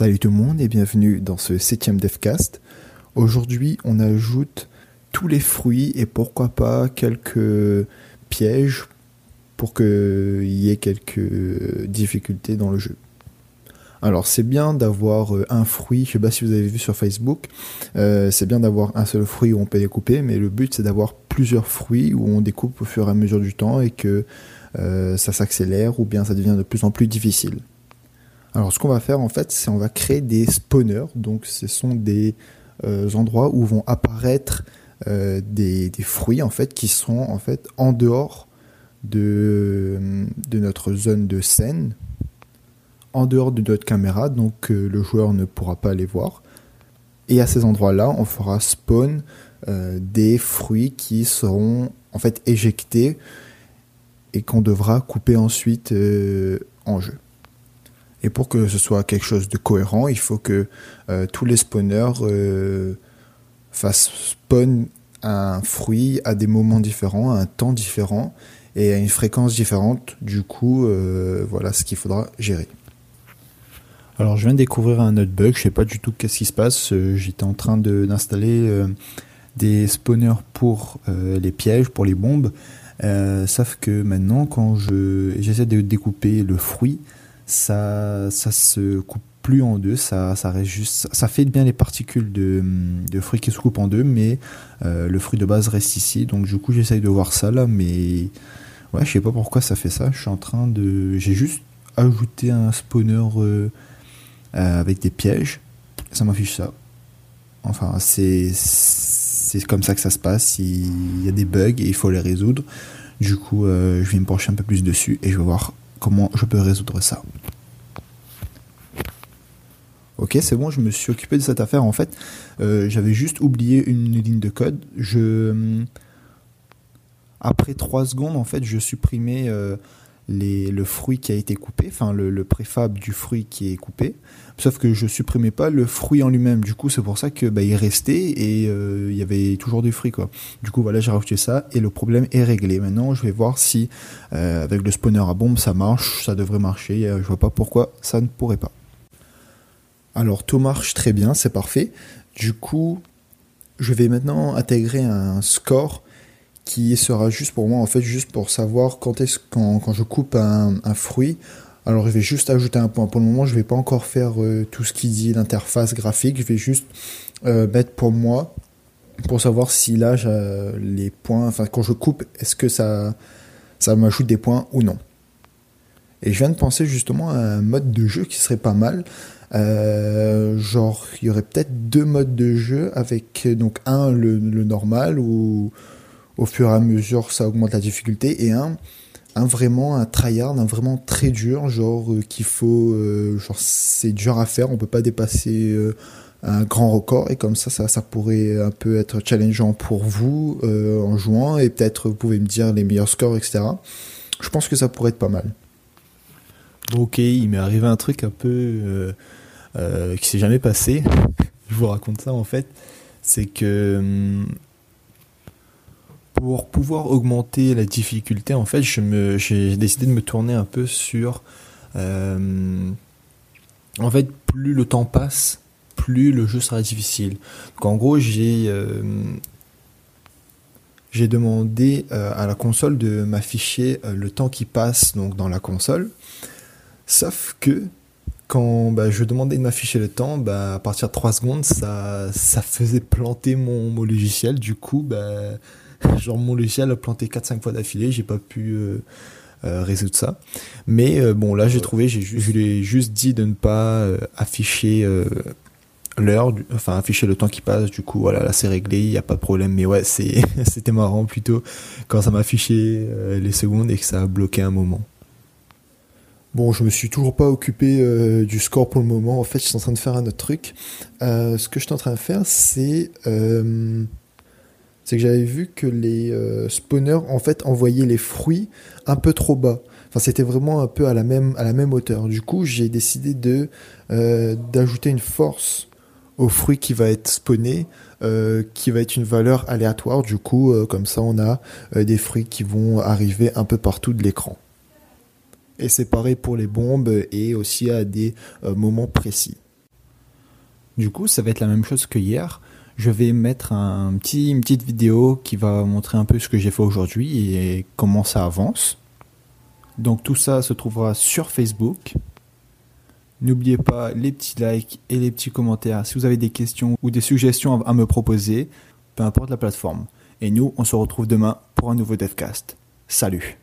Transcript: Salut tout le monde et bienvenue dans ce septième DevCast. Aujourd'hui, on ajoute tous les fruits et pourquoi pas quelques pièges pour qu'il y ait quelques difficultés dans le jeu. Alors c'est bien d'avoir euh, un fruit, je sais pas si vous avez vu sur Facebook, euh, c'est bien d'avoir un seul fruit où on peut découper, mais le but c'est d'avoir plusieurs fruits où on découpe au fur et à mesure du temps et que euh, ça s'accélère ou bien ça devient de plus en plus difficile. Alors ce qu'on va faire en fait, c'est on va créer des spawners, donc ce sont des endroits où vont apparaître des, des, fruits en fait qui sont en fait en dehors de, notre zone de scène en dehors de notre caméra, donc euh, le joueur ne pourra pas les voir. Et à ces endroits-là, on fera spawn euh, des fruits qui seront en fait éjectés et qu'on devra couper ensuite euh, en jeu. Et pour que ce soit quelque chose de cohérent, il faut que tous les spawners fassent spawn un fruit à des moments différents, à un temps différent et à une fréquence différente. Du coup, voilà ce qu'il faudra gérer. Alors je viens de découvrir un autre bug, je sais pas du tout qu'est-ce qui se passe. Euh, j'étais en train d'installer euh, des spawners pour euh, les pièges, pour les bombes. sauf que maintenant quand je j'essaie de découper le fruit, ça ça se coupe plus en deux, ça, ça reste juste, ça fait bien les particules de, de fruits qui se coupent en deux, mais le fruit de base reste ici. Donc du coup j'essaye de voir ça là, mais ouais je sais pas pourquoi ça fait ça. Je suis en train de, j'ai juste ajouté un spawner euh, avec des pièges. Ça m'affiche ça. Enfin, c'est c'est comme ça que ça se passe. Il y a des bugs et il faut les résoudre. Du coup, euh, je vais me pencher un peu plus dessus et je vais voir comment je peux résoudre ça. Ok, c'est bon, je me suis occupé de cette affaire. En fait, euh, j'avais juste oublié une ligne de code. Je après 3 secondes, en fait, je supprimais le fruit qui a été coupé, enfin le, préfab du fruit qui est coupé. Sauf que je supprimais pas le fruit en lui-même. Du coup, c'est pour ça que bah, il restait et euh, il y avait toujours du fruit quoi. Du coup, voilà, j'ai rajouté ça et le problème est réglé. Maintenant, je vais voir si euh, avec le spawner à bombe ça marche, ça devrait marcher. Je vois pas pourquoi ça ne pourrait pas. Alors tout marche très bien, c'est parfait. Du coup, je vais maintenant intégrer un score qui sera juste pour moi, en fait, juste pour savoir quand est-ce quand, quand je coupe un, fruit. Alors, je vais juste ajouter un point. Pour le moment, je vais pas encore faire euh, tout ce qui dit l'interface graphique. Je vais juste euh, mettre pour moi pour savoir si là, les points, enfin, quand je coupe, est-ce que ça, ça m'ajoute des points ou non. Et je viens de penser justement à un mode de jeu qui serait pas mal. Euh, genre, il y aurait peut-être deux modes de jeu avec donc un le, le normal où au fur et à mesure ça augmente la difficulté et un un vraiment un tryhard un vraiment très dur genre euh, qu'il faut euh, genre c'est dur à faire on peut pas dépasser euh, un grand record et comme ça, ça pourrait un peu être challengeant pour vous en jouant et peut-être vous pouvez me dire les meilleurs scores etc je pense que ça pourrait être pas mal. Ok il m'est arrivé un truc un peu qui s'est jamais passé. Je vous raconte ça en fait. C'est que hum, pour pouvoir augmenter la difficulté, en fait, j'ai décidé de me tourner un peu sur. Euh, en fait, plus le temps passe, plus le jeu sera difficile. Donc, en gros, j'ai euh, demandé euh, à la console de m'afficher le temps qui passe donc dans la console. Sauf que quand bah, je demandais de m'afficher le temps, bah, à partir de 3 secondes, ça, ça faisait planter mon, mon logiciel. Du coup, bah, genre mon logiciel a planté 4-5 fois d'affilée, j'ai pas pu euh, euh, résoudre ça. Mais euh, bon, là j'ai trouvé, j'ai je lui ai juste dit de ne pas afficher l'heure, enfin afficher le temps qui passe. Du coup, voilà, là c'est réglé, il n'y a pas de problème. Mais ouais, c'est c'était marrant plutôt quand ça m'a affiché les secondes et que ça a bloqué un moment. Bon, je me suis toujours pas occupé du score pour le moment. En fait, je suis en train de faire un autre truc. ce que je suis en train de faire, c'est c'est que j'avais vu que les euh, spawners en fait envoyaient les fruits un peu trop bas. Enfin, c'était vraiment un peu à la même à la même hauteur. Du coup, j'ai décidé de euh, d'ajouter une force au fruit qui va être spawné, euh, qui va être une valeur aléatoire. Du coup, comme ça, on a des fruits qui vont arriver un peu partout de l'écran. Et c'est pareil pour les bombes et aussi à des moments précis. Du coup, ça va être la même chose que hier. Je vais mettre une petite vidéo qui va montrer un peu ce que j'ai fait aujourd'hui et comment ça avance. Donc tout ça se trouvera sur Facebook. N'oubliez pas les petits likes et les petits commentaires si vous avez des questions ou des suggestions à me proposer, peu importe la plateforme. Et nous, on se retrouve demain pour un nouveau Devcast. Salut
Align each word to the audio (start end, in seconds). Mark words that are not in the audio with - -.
Salut 0.00 0.18
tout 0.18 0.30
le 0.30 0.34
monde 0.34 0.62
et 0.62 0.68
bienvenue 0.68 1.20
dans 1.20 1.36
ce 1.36 1.58
septième 1.58 2.00
DevCast. 2.00 2.62
Aujourd'hui, 3.16 3.76
on 3.84 4.00
ajoute 4.00 4.70
tous 5.12 5.28
les 5.28 5.40
fruits 5.40 5.92
et 5.94 6.06
pourquoi 6.06 6.48
pas 6.48 6.88
quelques 6.88 7.86
pièges 8.30 8.88
pour 9.58 9.74
qu'il 9.74 10.42
y 10.42 10.70
ait 10.70 10.78
quelques 10.78 11.84
difficultés 11.84 12.56
dans 12.56 12.70
le 12.70 12.78
jeu. 12.78 12.96
Alors 14.00 14.26
c'est 14.26 14.42
bien 14.42 14.72
d'avoir 14.72 15.36
euh, 15.36 15.44
un 15.50 15.66
fruit, 15.66 16.06
je 16.06 16.12
sais 16.12 16.18
pas 16.18 16.30
si 16.30 16.46
vous 16.46 16.52
avez 16.52 16.66
vu 16.66 16.78
sur 16.78 16.96
Facebook, 16.96 17.48
euh, 17.96 18.30
c'est 18.30 18.46
bien 18.46 18.60
d'avoir 18.60 18.96
un 18.96 19.04
seul 19.04 19.26
fruit 19.26 19.52
où 19.52 19.60
on 19.60 19.66
peut 19.66 19.80
découper, 19.80 20.22
mais 20.22 20.38
le 20.38 20.48
but 20.48 20.72
c'est 20.72 20.82
d'avoir 20.82 21.12
plusieurs 21.12 21.66
fruits 21.66 22.14
où 22.14 22.26
on 22.26 22.40
découpe 22.40 22.80
au 22.80 22.86
fur 22.86 23.08
et 23.08 23.10
à 23.10 23.14
mesure 23.14 23.40
du 23.40 23.52
temps 23.52 23.82
et 23.82 23.90
que 23.90 24.24
euh, 24.78 25.18
ça 25.18 25.34
s'accélère 25.34 26.00
ou 26.00 26.06
bien 26.06 26.24
ça 26.24 26.32
devient 26.34 26.54
de 26.56 26.62
plus 26.62 26.84
en 26.84 26.90
plus 26.90 27.06
difficile. 27.06 27.58
Alors 28.54 28.72
ce 28.72 28.78
qu'on 28.78 28.88
va 28.88 29.00
faire 29.00 29.20
en 29.20 29.28
fait, 29.28 29.52
c'est 29.52 29.70
on 29.70 29.78
va 29.78 29.88
créer 29.88 30.20
des 30.20 30.46
spawners, 30.46 31.06
donc 31.14 31.46
ce 31.46 31.66
sont 31.66 31.94
des 31.94 32.34
endroits 33.14 33.54
où 33.54 33.64
vont 33.64 33.84
apparaître 33.86 34.64
des, 35.06 35.90
des, 35.90 36.02
fruits 36.02 36.42
en 36.42 36.50
fait 36.50 36.72
qui 36.72 36.88
sont 36.88 37.18
en 37.18 37.38
fait 37.38 37.68
en 37.76 37.92
dehors 37.92 38.48
de, 39.04 39.98
notre 40.52 40.94
zone 40.94 41.26
de 41.26 41.40
scène 41.40 41.94
en 43.12 43.26
dehors 43.26 43.50
de 43.50 43.62
notre 43.68 43.84
caméra, 43.84 44.28
donc 44.28 44.70
euh, 44.70 44.88
le 44.88 45.02
joueur 45.02 45.32
ne 45.32 45.44
pourra 45.44 45.74
pas 45.74 45.94
les 45.94 46.06
voir. 46.06 46.44
Et 47.28 47.40
à 47.40 47.46
ces 47.48 47.64
endroits-là, 47.64 48.08
on 48.08 48.24
fera 48.24 48.60
spawn 48.60 49.22
euh, 49.66 49.98
des 50.00 50.38
fruits 50.38 50.92
qui 50.92 51.24
seront 51.24 51.90
en 52.12 52.18
fait 52.20 52.40
éjectés 52.46 53.18
et 54.32 54.42
qu'on 54.42 54.62
devra 54.62 55.00
couper 55.00 55.34
ensuite 55.34 55.90
euh, 55.90 56.60
en 56.86 57.00
jeu. 57.00 57.18
Et 58.22 58.30
pour 58.30 58.48
que 58.48 58.68
ce 58.68 58.78
soit 58.78 59.02
quelque 59.04 59.24
chose 59.24 59.48
de 59.48 59.56
cohérent, 59.56 60.08
il 60.08 60.18
faut 60.18 60.38
que 60.38 60.68
tous 61.32 61.44
les 61.46 61.56
spawners 61.56 62.12
fassent 63.72 64.10
spawn 64.12 64.86
un 65.22 65.62
fruit 65.62 66.20
à 66.24 66.34
des 66.34 66.46
moments 66.46 66.80
différents, 66.80 67.32
à 67.32 67.40
un 67.40 67.46
temps 67.46 67.72
différent 67.72 68.34
et 68.76 68.92
à 68.92 68.98
une 68.98 69.08
fréquence 69.08 69.54
différente. 69.54 70.16
Du 70.20 70.42
coup, 70.42 70.86
voilà 71.48 71.72
ce 71.72 71.84
qu'il 71.84 71.96
faudra 71.96 72.28
gérer. 72.38 72.68
Alors 74.20 74.36
je 74.36 74.42
viens 74.42 74.52
de 74.52 74.58
découvrir 74.58 75.00
un 75.00 75.16
autre 75.16 75.30
bug, 75.30 75.56
je 75.56 75.62
sais 75.62 75.70
pas 75.70 75.86
du 75.86 75.98
tout 75.98 76.12
qu'est-ce 76.12 76.36
qui 76.36 76.44
se 76.44 76.52
passe. 76.52 76.92
Euh, 76.92 77.16
j'étais 77.16 77.44
en 77.44 77.54
train 77.54 77.78
d'installer 77.78 78.68
euh, 78.68 78.86
des 79.56 79.86
spawners 79.86 80.42
pour 80.52 81.00
euh, 81.08 81.40
les 81.40 81.52
pièges, 81.52 81.88
pour 81.88 82.04
les 82.04 82.14
bombes. 82.14 82.52
sauf 83.46 83.78
que 83.80 84.02
maintenant 84.02 84.44
quand 84.44 84.76
je 84.76 85.32
j'essaie 85.38 85.64
de 85.64 85.80
découper 85.80 86.42
le 86.42 86.58
fruit, 86.58 86.98
ça 87.50 88.30
ça 88.30 88.52
se 88.52 89.00
coupe 89.00 89.22
plus 89.42 89.62
en 89.62 89.78
deux, 89.78 89.96
ça, 89.96 90.36
ça 90.36 90.50
reste 90.50 90.70
juste, 90.70 91.08
ça 91.12 91.26
fait 91.26 91.46
bien 91.46 91.64
les 91.64 91.72
particules 91.72 92.30
de, 92.30 92.62
de 93.10 93.20
fruits 93.20 93.40
qui 93.40 93.50
se 93.50 93.58
coupent 93.58 93.78
en 93.78 93.88
deux, 93.88 94.04
mais 94.04 94.38
le 94.82 95.18
fruit 95.18 95.38
de 95.38 95.46
base 95.46 95.68
reste 95.68 95.96
ici. 95.96 96.26
Donc 96.26 96.46
du 96.46 96.58
coup 96.58 96.72
j'essaye 96.72 97.00
de 97.00 97.08
voir 97.08 97.32
ça 97.32 97.50
là, 97.50 97.66
mais 97.66 98.28
ouais 98.92 99.04
je 99.04 99.12
sais 99.12 99.20
pas 99.20 99.32
pourquoi 99.32 99.62
ça 99.62 99.76
fait 99.76 99.88
ça. 99.90 100.10
Je 100.12 100.20
suis 100.20 100.28
en 100.28 100.36
train 100.36 100.66
de, 100.66 101.16
j'ai 101.16 101.32
juste 101.34 101.62
ajouté 101.96 102.50
un 102.50 102.72
spawner 102.72 103.28
euh, 103.36 103.68
avec 104.52 105.00
des 105.00 105.10
pièges. 105.10 105.60
Ça 106.12 106.24
m'affiche 106.24 106.56
ça. 106.56 106.72
Enfin, 107.62 107.96
c'est 107.98 108.50
c'est 108.52 109.64
comme 109.64 109.82
ça 109.82 109.94
que 109.94 110.00
ça 110.00 110.10
se 110.10 110.18
passe. 110.18 110.58
Il 110.58 111.24
y 111.24 111.28
a 111.28 111.32
des 111.32 111.44
bugs 111.44 111.68
et 111.78 111.86
il 111.86 111.94
faut 111.94 112.10
les 112.10 112.20
résoudre. 112.20 112.62
Du 113.20 113.36
coup, 113.36 113.66
euh, 113.66 114.02
je 114.02 114.10
vais 114.10 114.18
me 114.18 114.24
pencher 114.24 114.50
un 114.50 114.54
peu 114.54 114.64
plus 114.64 114.82
dessus 114.82 115.18
et 115.22 115.30
je 115.30 115.38
vais 115.38 115.44
voir 115.44 115.74
comment 116.00 116.30
je 116.34 116.44
peux 116.44 116.60
résoudre 116.60 117.00
ça. 117.00 117.22
Ok, 120.18 120.36
c'est 120.42 120.56
bon, 120.56 120.70
je 120.70 120.80
me 120.80 120.90
suis 120.90 121.12
occupé 121.12 121.38
de 121.38 121.42
cette 121.42 121.60
affaire. 121.60 121.84
En 121.84 121.92
fait, 121.92 122.14
euh, 122.60 122.88
j'avais 122.90 123.14
juste 123.14 123.40
oublié 123.40 123.82
une 123.88 124.20
ligne 124.20 124.40
de 124.40 124.48
code. 124.50 124.84
Je 124.96 125.84
après 127.40 127.72
3 127.72 128.04
secondes, 128.04 128.36
en 128.36 128.44
fait, 128.44 128.64
je 128.64 128.78
supprimais 128.78 129.48
le 130.30 130.84
fruit 130.84 131.18
qui 131.18 131.32
a 131.32 131.34
été 131.34 131.56
coupé, 131.56 131.86
enfin 131.88 132.12
le, 132.12 132.44
préfab 132.44 132.98
du 132.98 133.12
fruit 133.12 133.46
qui 133.48 133.72
est 133.72 133.76
coupé. 133.76 134.14
Sauf 134.58 134.78
que 134.78 134.92
je 134.92 135.06
supprimais 135.06 135.50
pas 135.50 135.70
le 135.70 135.86
fruit 135.86 136.22
en 136.22 136.28
lui-même. 136.28 136.62
Du 136.62 136.74
coup, 136.74 136.90
c'est 136.90 137.02
pour 137.02 137.18
ça 137.18 137.30
que 137.30 137.46
bah, 137.46 137.62
il 137.62 137.74
restait 137.74 138.34
et 138.36 138.68
euh, 138.68 139.08
il 139.10 139.16
y 139.16 139.22
avait 139.22 139.56
toujours 139.56 139.82
du 139.82 139.90
fruit 139.90 140.10
quoi. 140.10 140.30
Du 140.62 140.70
coup, 140.70 140.82
voilà, 140.82 141.00
j'ai 141.00 141.10
rajouté 141.10 141.36
ça 141.36 141.66
et 141.72 141.80
le 141.80 141.90
problème 141.90 142.26
est 142.32 142.44
réglé. 142.44 142.78
Maintenant, 142.78 143.14
je 143.14 143.22
vais 143.22 143.30
voir 143.30 143.58
si 143.58 143.88
euh, 144.32 144.64
avec 144.64 144.82
le 144.82 144.90
spawner 144.90 145.24
à 145.26 145.34
bombe 145.34 145.58
ça 145.58 145.74
marche, 145.74 146.24
ça 146.24 146.34
devrait 146.34 146.58
marcher. 146.58 147.12
Je 147.20 147.26
vois 147.26 147.38
pas 147.38 147.50
pourquoi 147.50 147.92
ça 148.02 148.20
ne 148.20 148.26
pourrait 148.26 148.58
pas. 148.58 148.72
Alors 150.14 150.44
tout 150.44 150.58
marche 150.58 150.94
très 150.94 151.12
bien, 151.12 151.34
c'est 151.34 151.52
parfait. 151.52 151.92
Du 152.36 152.52
coup, 152.52 153.00
je 153.78 153.94
vais 153.94 154.08
maintenant 154.08 154.54
intégrer 154.54 155.02
un 155.02 155.40
score 155.40 156.02
qui 156.70 156.96
sera 156.96 157.30
juste 157.30 157.50
pour 157.50 157.66
moi, 157.66 157.80
en 157.80 157.86
fait, 157.86 158.00
juste 158.00 158.30
pour 158.30 158.48
savoir 158.48 159.00
quand 159.00 159.20
est-ce 159.20 159.40
quand, 159.50 159.80
quand 159.80 159.92
je 159.92 160.04
coupe 160.04 160.36
un, 160.36 160.94
fruit. 160.94 161.36
Alors, 161.84 162.06
je 162.06 162.12
vais 162.12 162.20
juste 162.20 162.48
ajouter 162.48 162.78
un 162.78 162.86
point. 162.86 163.08
Pour 163.08 163.20
le 163.20 163.26
moment, 163.26 163.44
je 163.44 163.56
vais 163.56 163.64
pas 163.64 163.74
encore 163.74 164.04
faire 164.04 164.40
euh, 164.40 164.64
tout 164.70 164.84
ce 164.84 164.92
qui 164.92 165.08
dit 165.08 165.32
l'interface 165.32 165.94
graphique. 165.94 166.38
Je 166.38 166.44
vais 166.44 166.56
juste 166.56 166.86
euh, 167.44 167.66
mettre 167.66 167.90
pour 167.90 168.12
moi 168.12 168.54
pour 169.26 169.40
savoir 169.40 169.72
si 169.72 169.96
là, 169.96 170.14
les 170.78 171.10
points, 171.10 171.48
enfin, 171.48 171.66
quand 171.66 171.82
je 171.82 171.92
coupe, 171.92 172.22
est-ce 172.38 172.54
que 172.54 172.68
ça, 172.68 173.14
ça 173.80 173.96
m'ajoute 173.96 174.28
des 174.28 174.36
points 174.36 174.68
ou 174.72 174.84
non. 174.84 174.96
Et 176.22 176.32
je 176.32 176.38
viens 176.38 176.50
de 176.50 176.54
penser 176.54 176.86
justement 176.86 177.30
à 177.30 177.36
un 177.36 177.62
mode 177.62 177.90
de 177.90 178.06
jeu 178.06 178.24
qui 178.24 178.38
serait 178.38 178.56
pas 178.56 178.74
mal. 178.74 179.04
Euh, 179.54 180.56
genre, 180.56 181.04
il 181.20 181.26
y 181.26 181.30
aurait 181.30 181.42
peut-être 181.42 181.90
deux 181.90 182.04
modes 182.04 182.36
de 182.36 182.54
jeu 182.54 182.92
avec 182.94 183.48
donc 183.58 183.78
un 183.84 184.12
le, 184.12 184.38
le 184.38 184.62
normal 184.62 185.18
où 185.18 185.72
au 186.40 186.46
fur 186.46 186.70
et 186.70 186.72
à 186.72 186.80
mesure 186.80 187.30
ça 187.30 187.46
augmente 187.46 187.72
la 187.72 187.80
difficulté 187.80 188.46
et 188.46 188.50
un 188.50 188.76
un 189.36 189.44
vraiment 189.44 189.96
un 189.96 190.06
tryhard 190.06 190.58
un 190.58 190.64
vraiment 190.64 190.96
très 190.96 191.30
dur 191.30 191.68
genre 191.68 192.12
euh, 192.12 192.22
qu'il 192.22 192.46
faut 192.46 192.92
euh, 192.92 193.38
genre 193.38 193.58
c'est 193.58 194.12
dur 194.12 194.38
à 194.38 194.46
faire 194.46 194.70
on 194.70 194.78
peut 194.78 194.86
pas 194.86 195.02
dépasser 195.02 195.70
euh, 195.70 195.94
un 196.42 196.64
grand 196.64 196.90
record 196.90 197.30
et 197.30 197.36
comme 197.36 197.54
ça, 197.54 197.70
ça 197.70 198.00
pourrait 198.00 198.58
un 198.58 198.70
peu 198.70 198.96
être 198.98 199.20
challengeant 199.22 199.74
pour 199.74 200.02
vous 200.02 200.58
en 200.64 201.18
jouant 201.18 201.58
et 201.58 201.68
peut-être 201.68 202.08
vous 202.08 202.14
pouvez 202.14 202.40
me 202.40 202.46
dire 202.46 202.72
les 202.72 202.82
meilleurs 202.82 203.10
scores 203.10 203.36
etc 203.36 203.60
je 204.40 204.48
pense 204.48 204.66
que 204.66 204.74
ça 204.74 204.88
pourrait 204.88 205.10
être 205.10 205.18
pas 205.18 205.28
mal. 205.28 205.52
Ok 206.96 207.18
il 207.18 207.46
m'est 207.50 207.58
arrivé 207.58 207.86
un 207.86 207.96
truc 207.96 208.24
un 208.24 208.30
peu 208.30 209.12
qui 210.18 210.28
s'est 210.30 210.38
jamais 210.38 210.58
passé. 210.58 211.04
Je 211.68 211.74
vous 211.74 211.88
raconte 211.88 212.22
ça 212.22 212.32
en 212.32 212.42
fait. 212.42 212.66
C'est 213.20 213.44
que 213.44 213.96
hum, 213.98 214.46
pour 216.40 216.68
pouvoir 216.68 217.10
augmenter 217.10 217.74
la 217.74 217.84
difficulté, 217.84 218.54
en 218.54 218.64
fait, 218.64 218.82
j'ai 218.82 219.76
décidé 219.76 220.06
de 220.06 220.10
me 220.10 220.22
tourner 220.22 220.54
un 220.54 220.64
peu 220.64 220.86
sur. 220.86 221.42
Euh, 221.96 222.90
en 223.98 224.10
fait, 224.10 224.26
plus 224.46 224.72
le 224.72 224.86
temps 224.86 225.04
passe, 225.04 225.60
plus 225.96 226.32
le 226.32 226.46
jeu 226.46 226.60
sera 226.60 226.80
difficile. 226.80 227.36
Donc, 227.74 227.84
en 227.84 227.96
gros, 227.96 228.18
j'ai 228.18 228.68
euh, 228.68 229.02
demandé 231.14 232.06
euh, 232.10 232.32
à 232.34 232.46
la 232.46 232.54
console 232.54 232.96
de 232.96 233.22
m'afficher 233.22 234.00
le 234.10 234.30
temps 234.30 234.48
qui 234.48 234.64
passe 234.64 235.14
donc 235.14 235.36
dans 235.36 235.48
la 235.48 235.60
console. 235.60 236.10
Sauf 237.04 237.54
que 237.60 237.82
quand 238.48 238.92
bah, 238.92 239.10
je 239.10 239.24
demandais 239.24 239.58
de 239.58 239.62
m'afficher 239.62 239.98
le 239.98 240.08
temps, 240.08 240.38
bah, 240.38 240.76
à 240.76 240.78
partir 240.78 241.08
de 241.08 241.12
3 241.12 241.32
secondes, 241.32 241.66
ça, 241.66 242.32
ça 242.32 242.62
faisait 242.62 243.00
planter 243.00 243.56
mon, 243.56 243.90
mon 243.90 244.04
logiciel. 244.04 244.58
Du 244.58 244.74
coup, 244.74 245.04
bah, 245.06 245.58
genre 246.18 246.38
mon 246.38 246.54
logiciel 246.54 246.90
a 246.90 246.96
planté 246.96 247.26
4-5 247.26 247.62
fois 247.62 247.72
d'affilée, 247.72 248.12
j'ai 248.12 248.22
pas 248.22 248.38
pu 248.38 248.72
euh, 248.72 248.98
euh, 249.64 249.82
résoudre 249.82 250.16
ça. 250.16 250.38
Mais 250.86 251.20
euh, 251.20 251.34
bon, 251.34 251.54
là 251.54 251.68
j'ai 251.68 251.80
trouvé, 251.80 252.08
j'ai 252.08 252.20
je 252.22 252.52
lui 252.52 252.64
ai 252.66 252.82
juste 252.82 253.12
dit 253.12 253.34
de 253.34 253.44
ne 253.44 253.54
pas 253.54 254.06
afficher 254.36 255.06
l'heure, 256.18 256.54
enfin 256.74 256.96
afficher 256.96 257.26
le 257.26 257.34
temps 257.34 257.48
qui 257.48 257.60
passe. 257.60 257.90
Du 257.90 258.02
coup, 258.02 258.20
voilà, 258.20 258.42
là 258.42 258.52
c'est 258.52 258.68
réglé, 258.68 259.00
il 259.00 259.10
n'y 259.10 259.18
a 259.18 259.22
pas 259.22 259.34
de 259.34 259.40
problème. 259.40 259.72
Mais 259.72 259.86
ouais, 259.86 260.04
c'est 260.04 260.42
c'était 260.64 260.92
marrant 260.92 261.24
plutôt 261.24 261.62
quand 262.08 262.22
ça 262.22 262.30
m'a 262.30 262.40
affiché 262.40 263.06
les 263.40 263.52
secondes 263.52 263.90
et 263.90 263.96
que 263.96 264.04
ça 264.04 264.22
a 264.22 264.26
bloqué 264.26 264.62
un 264.62 264.70
moment. 264.70 265.02
Bon, 266.52 266.72
je 266.72 266.82
me 266.82 266.90
suis 266.90 267.10
toujours 267.10 267.36
pas 267.36 267.46
occupé 267.48 268.44
du 268.44 268.58
score 268.58 268.90
pour 268.90 269.00
le 269.00 269.06
moment. 269.06 269.38
En 269.38 269.44
fait, 269.44 269.60
je 269.60 269.66
suis 269.66 269.76
en 269.76 269.80
train 269.80 269.92
de 269.92 269.98
faire 269.98 270.16
un 270.16 270.26
autre 270.26 270.36
truc. 270.36 270.74
ce 271.20 271.68
que 271.68 271.78
je 271.78 271.84
suis 271.84 271.92
en 271.92 271.98
train 271.98 272.12
de 272.12 272.18
faire, 272.18 272.42
c'est 272.44 273.12
c'est 275.10 275.16
que 275.16 275.22
j'avais 275.22 275.42
vu 275.42 275.66
que 275.66 275.88
les 275.88 276.30
euh, 276.30 276.68
spawners 276.68 277.14
en 277.28 277.40
fait 277.40 277.66
envoyaient 277.66 278.06
les 278.06 278.16
fruits 278.16 278.68
un 279.06 279.16
peu 279.16 279.32
trop 279.32 279.56
bas. 279.56 279.80
Enfin, 280.08 280.20
c'était 280.20 280.44
vraiment 280.44 280.82
un 280.82 280.86
peu 280.86 281.08
à 281.08 281.14
la 281.14 281.24
même 281.24 281.52
à 281.56 281.64
la 281.64 281.72
même 281.72 281.92
hauteur. 281.92 282.28
Du 282.28 282.40
coup, 282.42 282.64
j'ai 282.64 282.88
décidé 282.88 283.34
de 283.34 283.70
euh, 284.12 284.54
d'ajouter 284.72 285.10
une 285.10 285.18
force 285.18 285.88
au 286.38 286.48
fruit 286.48 286.78
qui 286.78 286.94
va 286.94 287.10
être 287.10 287.26
spawné, 287.26 287.88
euh, 288.22 288.62
qui 288.72 288.92
va 288.92 289.00
être 289.00 289.16
une 289.16 289.24
valeur 289.24 289.68
aléatoire. 289.68 290.22
Du 290.22 290.38
coup, 290.38 290.72
comme 290.86 291.06
ça, 291.06 291.22
on 291.22 291.40
a 291.40 291.60
des 291.96 292.16
fruits 292.16 292.44
qui 292.44 292.62
vont 292.62 293.00
arriver 293.00 293.50
un 293.56 293.64
peu 293.64 293.78
partout 293.78 294.12
de 294.12 294.22
l'écran. 294.22 294.58
Et 295.80 295.88
c'est 295.88 296.04
pareil 296.04 296.36
pour 296.36 296.56
les 296.56 296.68
bombes 296.68 297.12
et 297.32 297.56
aussi 297.56 297.90
à 297.90 298.04
des 298.04 298.36
moments 298.62 299.08
précis. 299.08 299.56
Du 300.98 301.10
coup, 301.10 301.26
ça 301.26 301.42
va 301.42 301.50
être 301.50 301.58
la 301.58 301.66
même 301.66 301.84
chose 301.84 302.06
que 302.06 302.20
hier. 302.20 302.60
Je 303.00 303.10
vais 303.10 303.32
mettre 303.32 303.72
une 303.72 304.20
petite 304.20 304.82
vidéo 304.82 305.40
qui 305.42 305.56
va 305.56 305.84
montrer 305.84 306.18
un 306.18 306.26
peu 306.26 306.38
ce 306.38 306.50
que 306.50 306.58
j'ai 306.58 306.70
fait 306.70 306.82
aujourd'hui 306.82 307.54
et 307.56 307.86
comment 307.96 308.24
ça 308.24 308.44
avance. 308.44 308.98
Donc 309.96 310.22
tout 310.22 310.34
ça 310.34 310.60
se 310.60 310.74
trouvera 310.74 311.14
sur 311.14 311.50
Facebook. 311.50 312.12
N'oubliez 313.40 313.78
pas 313.78 314.12
les 314.12 314.32
petits 314.32 314.54
likes 314.62 315.00
et 315.08 315.16
les 315.16 315.30
petits 315.30 315.50
commentaires 315.50 316.04
si 316.04 316.12
vous 316.12 316.26
avez 316.26 316.36
des 316.36 316.50
questions 316.50 316.98
ou 317.00 317.10
des 317.10 317.22
suggestions 317.22 317.80
à 317.86 317.94
me 317.94 318.04
proposer, 318.04 318.68
peu 319.16 319.22
importe 319.22 319.48
la 319.48 319.56
plateforme. 319.56 320.04
Et 320.42 320.50
nous, 320.50 320.74
on 320.76 320.84
se 320.84 320.94
retrouve 320.94 321.26
demain 321.26 321.56
pour 321.76 321.90
un 321.90 321.94
nouveau 321.94 322.16
Devcast. 322.16 322.76
Salut 323.08 323.59